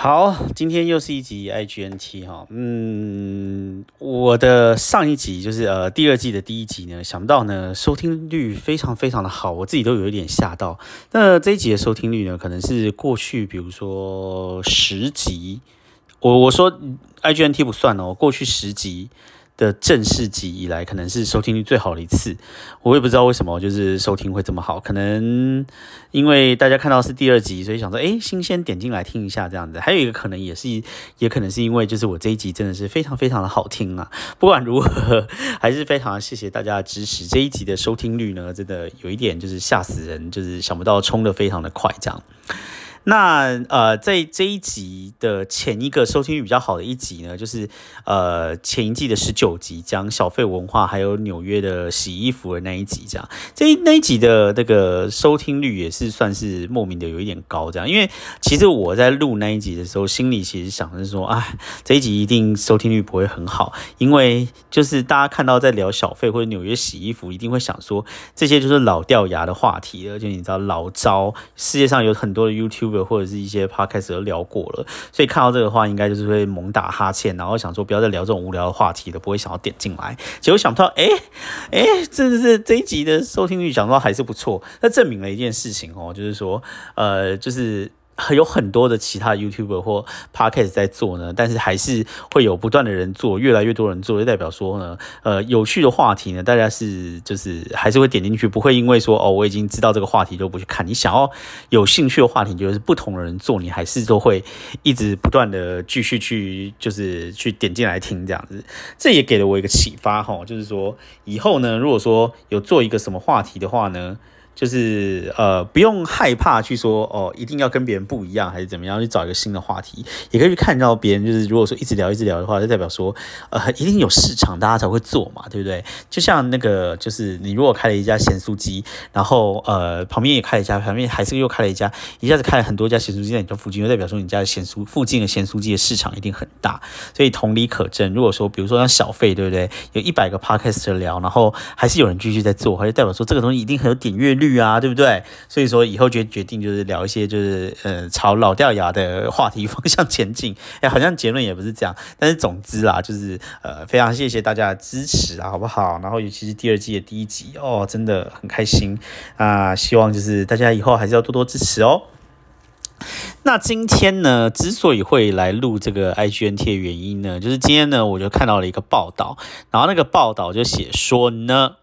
[0.00, 10.78] 好，今天又是一集 IGNT 哈，嗯，我的上一集就是呃第二季的第一集呢，想不到呢收听率非常非常的好，我自己都有一点吓到。
[11.10, 15.60] 那这一集的收听率呢，可能是过去比如说十集，
[16.20, 16.78] 我我说
[17.22, 19.08] IGNT 不算哦，过去十集。
[19.58, 22.34] 的正式集以来，可能是收听率最好的一次。
[22.82, 24.80] 我也不知道为什么，就是收听会这么好。
[24.80, 25.66] 可能
[26.12, 29.80] 因为大家看到是第二集，所以想说，哎，新鲜点进来听一下这样子。
[29.80, 30.82] 还有一个可能也是，
[31.18, 34.10] 也可能是因为就是我这一集真的是非常非常的好听啊。
[34.38, 35.26] 不管如何，
[35.60, 37.26] 还是非常谢谢大家的支持。
[37.26, 42.22] 这一集的收听率呢，真的有一点就是吓死人，就是想不到冲的非常的快这样。
[43.04, 47.68] 那呃，在这一集的前一个收听率比较好的一集呢，就是
[48.04, 72.97] 呃前一季的十九集，讲小费文化还有纽约的洗衣服的那一集，这样这一那一集的那个收听率也是算是莫名的有一点高，这样，因为其实我在录那一集的时候，心里其实想的是说，哎，这一集一定收听率不会很好，因为就是大家看到在聊小费或者纽约洗衣服，一定会想说这些就是老掉牙的话题，而且你知道老招，世界上有很多的 YouTube。
[73.04, 80.16] 或者是一些怕开始都聊过了，所以看到这个话，应该就是会猛打哈欠，然后想说不要再聊这种无聊的话题了，不会想要点进来。
[80.40, 81.08] 结果想不到，哎
[81.70, 84.62] 哎，这是这一集的收听率，想到还是不错。
[84.80, 86.62] 那证明了一件事情哦，就是说，
[86.94, 87.90] 呃，就是。
[88.34, 100.86] 有很多的其他 YouTuber 或 Podcast 在做呢，但是还是会有不断的人做，越来越多人做，就代表说呢，呃，有趣的话题呢，大家是就是还是会点进去，不会因为说哦，我已经知道这个话题就不去看。
[100.86, 101.30] 你想要
[101.70, 104.42] 有兴趣的话题，就是不同的人做，你还是都会
[104.82, 108.64] 一直不断的继续去，就是去点进来听这样子。
[108.98, 114.18] 这也给了我一个启发哈，就是说以后呢，如果说有做一个什么话题的话呢。
[114.58, 121.24] 就是呃，不用害怕去说哦，一定要跟别人不一样，还是怎么样去找一个新的话题，也可以去看到别人。
[121.24, 123.14] 就是如果说一直聊一直聊的话，就代表说
[123.50, 125.84] 呃， 一定有市场，大家才会做嘛，对不对？
[126.10, 136.80] 就像那个，就是你如果开了一家咸酥鸡，然后呃，旁边也开了一家，旁边还是又开了一家，一下子开了很多家咸酥鸡在你家附近，就代表说你家的咸酥附近的咸酥鸡的市场一定很大。
[137.14, 139.70] 所以同理可证，如果说比如说像小费，对不对？
[139.92, 144.47] 有一百个 podcast 聊，然后还是有人继续在做，就代表说这个东西一定很有点阅率。
[144.56, 145.22] 啊，对不对？
[145.48, 150.56] 所以说以后决决定就是聊一些就是呃朝老掉牙的话题方向前进。
[150.80, 155.98] 哎，好像结论也不是这样，但是总之啦，就是呃非常谢谢大家的支持啊，好不好？
[156.02, 158.98] 然后尤其是第二季的第一集哦，真的很开心
[159.36, 159.74] 啊！
[159.74, 162.02] 希望就是大家以后还是要多多支持哦。
[163.42, 169.36] 那今天呢，之所以会来录这个 IGNT 的原因呢，就是今天呢我就看到了一个报道，
[169.70, 171.76] 然后那个报道就写说呢。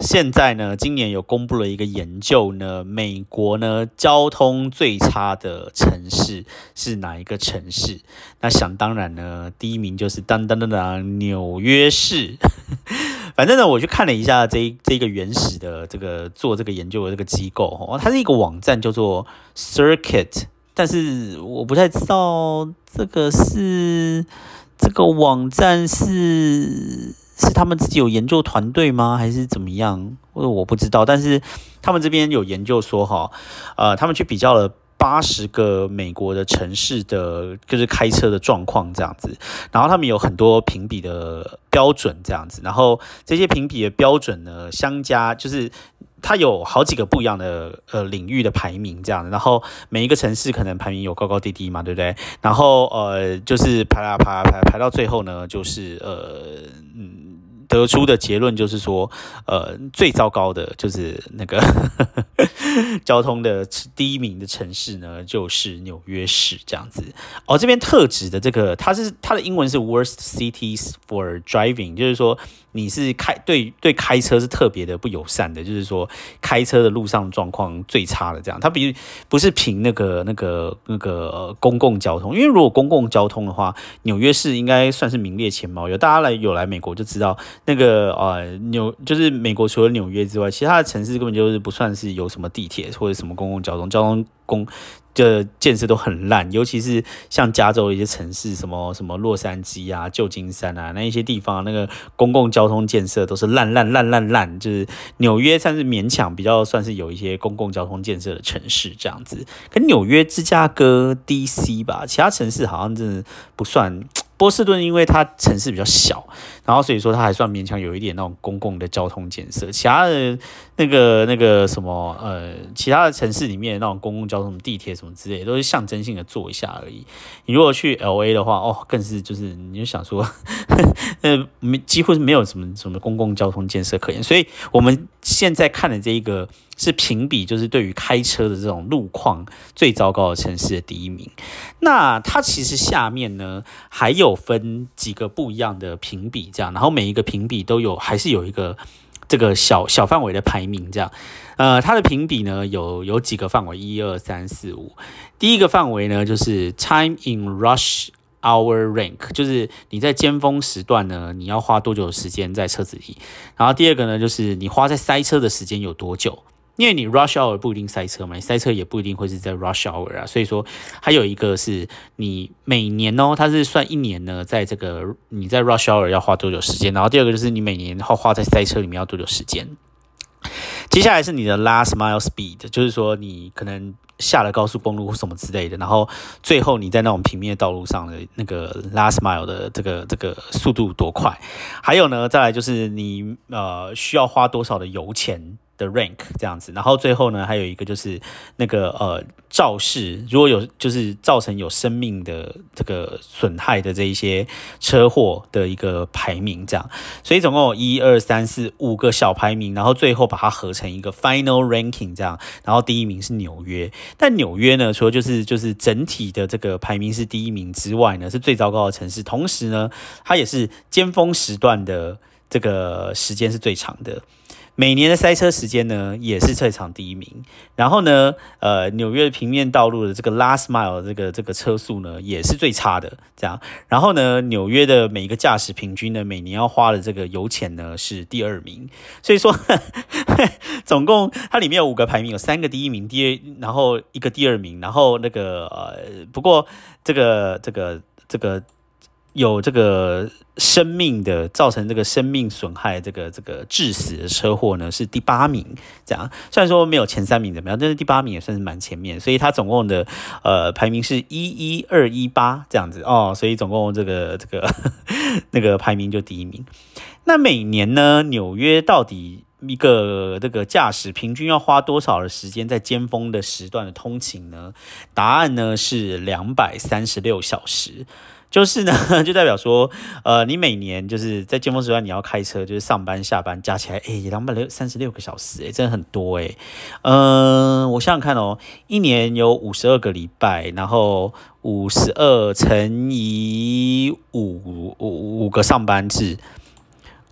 [0.00, 8.00] 现在呢，今年有公布了一个研究呢，美国呢交通最差的城市是哪一个城市？
[8.40, 12.38] 那想当然呢，第一名就是当当当当纽约市。
[13.36, 24.24] 反正呢，我去看了一下这这个原始的这个做这个研究的这个机构哦，它是一个网站叫做 Circuit，但是我不太知道这个是
[24.78, 27.14] 这个网站是。
[27.40, 29.16] 是他们自己有研究团队吗？
[29.16, 30.16] 还是怎么样？
[30.32, 31.04] 或者我不知道。
[31.04, 31.40] 但是
[31.80, 33.30] 他们这边有研究说，哈，
[33.76, 39.34] 呃，他们去比较了八十个美国的城市的，就是开车的状况这样子。
[39.72, 42.60] 然后他们有很多评比的标准这样子。
[42.62, 45.70] 然后这些评比的标准呢，相加就是
[46.20, 49.30] 它有好几个不一样的呃领域的排名这样。
[49.30, 52.14] 然后每一个城市可能排名有高高低低嘛，对不对？
[52.42, 57.29] 然后呃，就是排啊排啊排排到最后呢，就是呃嗯。
[57.70, 59.10] 得出的结论就是说，
[59.46, 61.58] 呃，最糟糕的就是那个
[63.06, 63.64] 交通的
[63.96, 67.02] 第一名的城市呢，就是纽约市这样子。
[67.46, 72.36] 哦，这边特指的这个，它是它的英文是 worst cities for driving，就是说。
[72.72, 76.08] 你是开对对开车是特别的不友善的，就是说
[76.40, 78.60] 开车的路上状况最差的这样。
[78.60, 78.94] 它比
[79.28, 85.88] 不是凭那个那个那个公共交通，因为如果公共交通的话，纽约市应该算是名列前茅。
[85.88, 87.36] 有大家来有来美国就知道，
[87.66, 94.66] 那个呃纽就是美国除了纽约之外，其他的城市根本就是不算是有什么地铁或者什么公共交通交通公。
[95.12, 104.58] 的建设都很烂，尤其是像加州一些城市，什么什么洛杉矶啊、旧金山啊，那一些地方，那个公共交通建设都是烂烂烂烂烂。
[104.60, 104.86] 就是
[105.18, 113.24] 纽约算是勉强比较算是有一些公共交通建设的城市这样子，跟纽约、芝加哥、DC 吧，其他城市好像真的
[113.56, 114.00] 不算。
[114.38, 116.26] 波士顿因为它城市比较小。
[116.70, 120.38] 然后所以说它还算勉强有一点那种公共的交通建设，其他的
[120.76, 127.04] 那个那个什么呃，其他的城市里面那种公共交通、地铁什么之类，都是象征性的做一下而已。
[127.46, 130.24] 你如果去 L A 的话，哦，更是就是你就想说，
[131.22, 136.48] 呃，没几乎是没有什么什么公共交通建设可言，所以我们现在看的这一个。
[136.80, 139.44] 是评比，就是对于开车的这种路况
[139.74, 141.30] 最糟糕的城市的第一名。
[141.80, 148.76] 那它其实下面呢还有分几个不一样的评比，这样，然后每一个评比都有还是有一个
[149.26, 151.10] 这个小小范围的排名，这样。
[151.56, 154.94] 呃，它的评比呢有有几个范围，一二三四五。
[155.38, 158.08] 第一个范围呢就是 time in rush
[158.42, 163.16] hour rank，就是你在尖峰时段呢你要花多久时间在车子里。
[163.56, 166.42] 然后第二个呢就是你花在塞车的时间有多久。
[166.80, 170.64] 因为你 rush hour 不一定塞车嘛，塞车也不一定会是在 rush hour 啊，所以说
[171.02, 171.86] 还有一个是
[172.16, 179.68] 你每年哦，它是算一年呢，在这个你在 rush hour 要花多久时间，然后第二个就是你每年花花在塞车里面要多久时间。
[180.88, 186.08] 接下来是你的 last mile speed，就是说你可能下了高速公路或什么之类的，然后
[186.42, 191.38] 最后你在那种平面道路上的那个 last mile 的这个这个速度多快，
[191.82, 195.58] 还有呢，再来就是你呃需要花多少的油钱。
[195.80, 198.20] 的 rank 这样子，然后最后呢，还有一个就是
[198.56, 204.46] 那个呃肇事，如果有就是造成有生命的这个损害的这一些
[204.78, 206.90] 车祸的一个排名，这样，
[207.24, 219.90] 所以总共有一二三四五个小排名，然后最后把它合成一个 final ranking 这样，然后第一名是纽约，但纽约呢，除了就是就是整体的这个排名是第一名之外呢，是最糟糕的城市，同时呢，
[220.24, 222.18] 它也是尖峰时段的
[222.50, 224.20] 这个时间是最长的。
[224.76, 227.44] 每年的塞车时间呢，也是这场第一名。
[227.76, 233.18] 然后呢，呃，纽约的平面道路的这个 last mile 这个这个车速呢，也是最差的。
[233.36, 238.88] 这样，然后呢，纽约的每一个驾驶平均呢，每年要花的这个油钱呢，是第二名。
[239.22, 239.54] 所以说，
[240.86, 246.66] 总共它里面有五个排名，有三个第一名，第二，然后一个第二名，然后那个呃，不过
[247.04, 248.62] 这个这个这个。
[249.32, 255.64] 有这个生命的造成这个生命损害，这个这个致死的车祸呢是第八名，
[256.04, 260.06] 这样虽然说没有前三名怎么样，但是第八名也算是蛮前面，所以它总共的
[260.42, 264.68] 呃排名是一一二一八这样子哦，所以总共这个这个
[265.52, 266.66] 那个排名就第一名。
[267.24, 274.74] 那每年呢，纽约到底一个这个驾驶平均要花多少的时间在尖峰的时段的通勤呢？
[275.14, 278.06] 答案呢是两百三十六小时。
[278.50, 278.92] 就是呢，
[279.24, 279.90] 就代表说，
[280.24, 286.50] 呃，你每年就是在尖峰时段你要开车，就是上班下班加起来，哎，两百六三十六个小时，哎，真的很多哎。
[287.02, 288.58] 嗯，我想想看哦，
[288.88, 291.32] 一年有五十二个礼拜，然后
[291.62, 296.36] 五十二乘以五五五个上班日。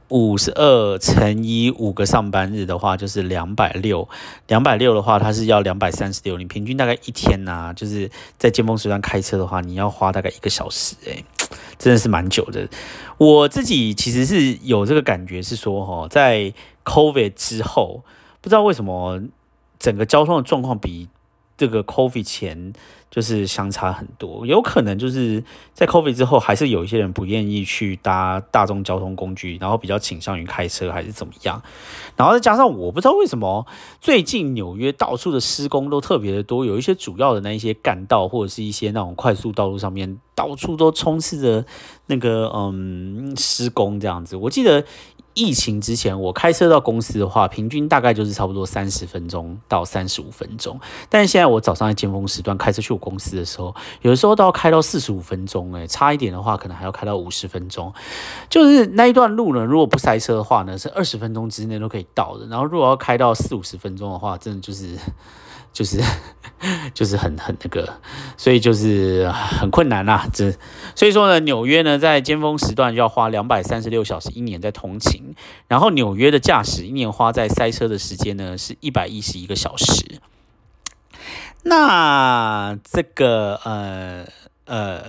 [0.08, 4.08] 五十二乘以五个上班日的话，就是两百六。
[4.46, 6.38] 两百六的话，它是要两百三十六。
[6.38, 11.22] 你平均大概一天呐，就是在尖峰时段开车的话，你要花大概一个小时，哎，
[11.78, 12.69] 真的是蛮久的。
[13.19, 16.52] 我自己其实是有这个感觉，是说哈，在
[16.84, 18.02] COVID 之后，
[18.40, 19.20] 不知道为什么
[19.78, 21.08] 整个交通的状况比
[21.58, 22.72] 这个 COVID 前。
[23.10, 31.60] 就是相差很多，有可能就是在 COVID 之后，还是有一些人不愿意去搭大众交通工具，然后比较倾向于开车，还是怎么样？
[32.16, 33.66] 然后再加上我不知道为什么
[33.99, 41.64] 最近纽约到处的施工都特别的多，有一些主要的那一些干道或者是一些那种快速道路上面，到处都充斥着
[42.09, 44.37] 那个嗯施工这样子。
[44.37, 44.85] 我记得。
[45.38, 50.80] 疫情之前，我开车到公司的话，平均大概就是差不多三十分钟到三十五分钟。
[51.09, 57.92] 但是现在我早上在尖峰时段开车去我公司的时候，有的时候都要开到四十五分钟，诶，差一点的话，可能还要开到五十分钟。
[58.50, 62.47] 就是那一段路呢，如果不塞车的话呢，是二十分钟之内都可以到的。
[62.49, 64.97] 然后如果要开到四五十分钟的话，真的就是。
[65.78, 66.02] 就是
[66.92, 68.00] 就是很很那个，
[68.37, 70.26] 所以就是很困难啦。
[70.32, 70.52] 这
[70.97, 75.37] 所以说呢，纽约呢在尖峰时段就要花两百三十六小时一年在通勤，
[75.68, 80.20] 然后纽约的驾驶一年花在塞车的时间呢是一百一十一个小时。
[81.62, 84.26] 那这个呃
[84.64, 85.04] 呃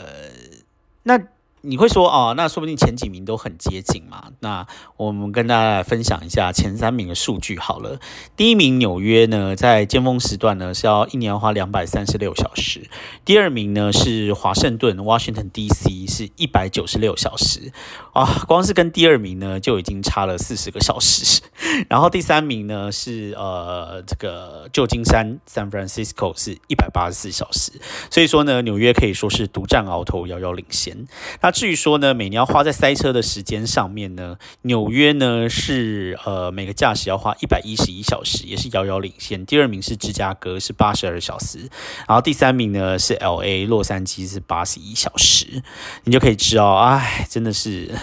[1.01, 1.19] 那。
[1.61, 4.31] 你会说哦，那说不定前几名都很接近嘛？
[4.39, 4.65] 那
[4.97, 7.99] 我们跟大家来分享一下前三名的数据好了。
[8.37, 12.89] 第一名纽约呢，在尖峰时段呢是要一年要花两百三十六小时。
[13.25, 17.71] 第二名呢是华盛顿 （Washington D.C.），是一百九十六小时。
[18.13, 21.41] 啊，光是跟第二名呢就已经差了四十个小时。
[21.89, 27.73] 然后第三名呢是呃这个旧金山 （San Francisco） 是一百八十四小时。
[28.09, 31.05] 所以说呢，纽约可以说是独占鳌头，遥遥领先。
[31.41, 39.43] 那那至于说呢，每年要花在塞车的时间上面呢，纽约呢是呃每个驾驶要花一百一十一小时，也是遥遥领先。
[39.47, 41.67] 第二名是芝加哥是八十二小时，
[42.07, 45.63] 然后第三名呢是 L A 洛杉矶是八十一小时。
[46.03, 47.95] 你就可以知道，哎，真的是。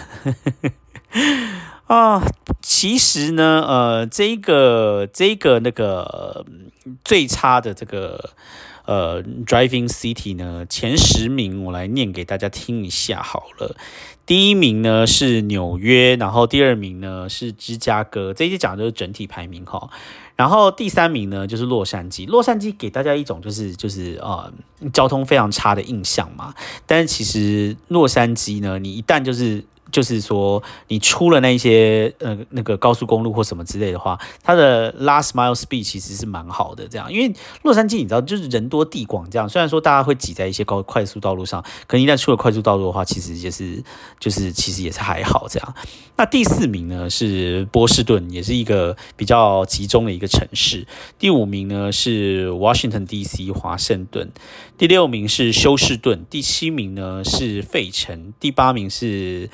[1.87, 2.21] 啊，
[2.61, 6.45] 其实呢，呃，这个这个那个
[7.05, 8.31] 最差的这个
[8.87, 13.77] 呃 driving city 呢，前十名我来念给大家听一下好了。
[14.25, 19.89] 第一名呢是纽约，然后第二名呢是芝加哥，这些讲的都是整体排名哈。
[20.35, 24.53] 然后第三名呢就是洛杉矶，洛杉矶给大家一种就是就是呃
[24.93, 26.53] 交通非常差的印象嘛。
[26.87, 36.87] 但是其实洛杉矶呢，你一旦就是就是说，你出了那些呃那个高速公路或什么之类的话，它的 last mile speed 其实是蛮好的。
[36.89, 43.83] 这样，因为洛杉矶你知道，就是人多地广，这样虽然说大家会挤在一些高快速道路上，可一旦出了快速道路的话，其实也是
[44.19, 45.75] 就是其实也是还好这样。
[46.17, 50.87] 那第四名呢是波士顿，也是一个比较集中的一个城市。
[51.19, 53.51] 第五名呢是 Washington D.C.
[53.53, 54.31] 华盛顿，
[54.77, 59.49] 第六名是休斯顿，第七名呢是费城，第八名是。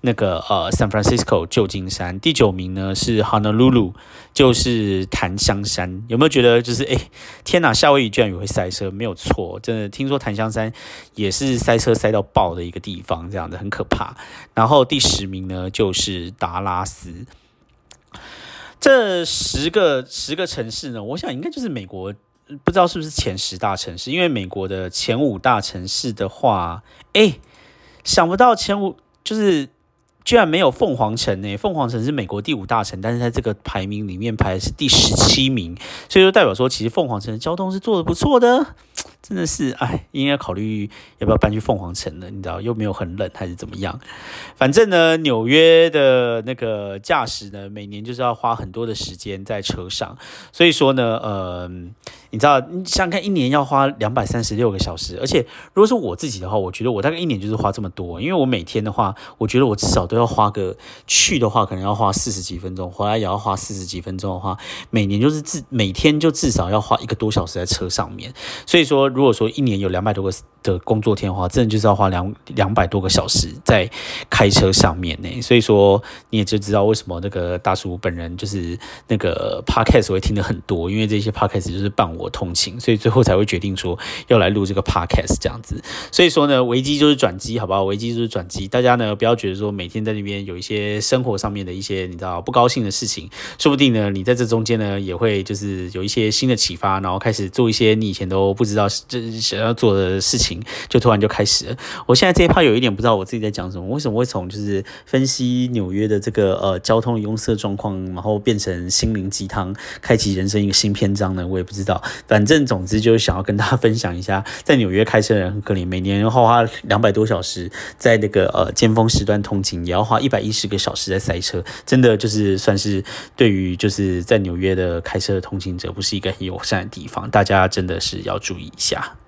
[0.00, 3.94] 那个呃，San Francisco 旧金山，第九名呢是 Honolulu，
[4.32, 6.04] 就是檀香山。
[6.06, 6.96] 有没有觉得就是哎，
[7.44, 8.92] 天哪，夏威夷居然也会塞车？
[8.92, 10.72] 没有错，真的听说檀香山
[11.16, 14.14] 也是塞车塞到爆的一个地方，这样的很可怕。
[14.54, 17.26] 然后第十名呢就是达拉斯。
[18.78, 22.14] 这十个十个城市呢，我想应该就是美国，
[22.62, 24.12] 不知道是不是前十大城市？
[24.12, 27.40] 因为美国的前五大城市的话，哎，
[28.04, 29.70] 想不到前五就是。
[30.28, 31.56] 居然没有凤凰城呢？
[31.56, 35.74] 凤凰城是美国第五大城，但是在这个排名里面排是第十七名，
[36.06, 38.74] 所以说代表说其实凤凰城的交通是做的不错的。
[39.22, 42.30] 真的是哎，应该考虑要不要搬去凤凰城了？
[42.30, 43.98] 你知道又没有很冷还是怎么样？
[44.54, 50.18] 反正呢，纽约的那个驾驶呢，每年就是要花很多的时间在车上，
[50.52, 51.70] 所以说呢，呃，
[52.30, 64.56] 你知道，你想看，一年要花两百三十六个小时，而且如果是我自己的话，我觉得我大概一年就是花这么多，因为我每天的话，我觉得我至少都要花个去的话，可能要花四十几分钟，回来也要花四十几分钟的话，
[64.90, 68.32] 每年就是至每天就至少要花一个多小时在车上面，
[68.66, 69.08] 所以说。
[69.08, 70.30] 如果说一年有两百多个
[70.62, 73.88] 的工作天的话，真的就是要花两两百多个小时在
[74.28, 75.40] 开车上面呢。
[75.40, 83.98] 所以说你也就知道为什么那个大叔本人就是那个 podcast 会听的很多，因为这些 podcast 就是伴我通勤，所以最后才会决定说
[84.28, 85.82] 要来录这个 podcast 这样子。
[86.10, 87.84] 所以说呢，危机就是转机，好不好？
[87.84, 98.88] 危机就是转机，大家呢不要觉得说每天在那边有一些生活上面的一些你知道不高兴的事情，说不定呢你在这中间呢也会就是有一些新的启发，然后开始做一些你以前都不知道。
[99.06, 101.76] 这想要做的事情，就突然就开始了。
[102.06, 111.46] 我现在这一趴有一点不知道我自己在讲什么，为什么会从就是分析纽约的这个呃交通拥塞状况，然后变成心灵鸡汤，开启人生一个新篇章呢？
[111.46, 112.02] 我也不知道。
[112.26, 123.04] 反正总之就是想要跟大家分享一下，在纽约开车的人很可怜，每年要花两百多小时在那个呃尖峰时段通勤，也要花一百一十个小时在塞车，真的就是算是
[123.36, 127.30] 对于就是在纽约的开车的通勤者，不是一个很友善的地方。
[127.30, 128.72] 大家真的是要注意一。
[128.78, 129.27] 下。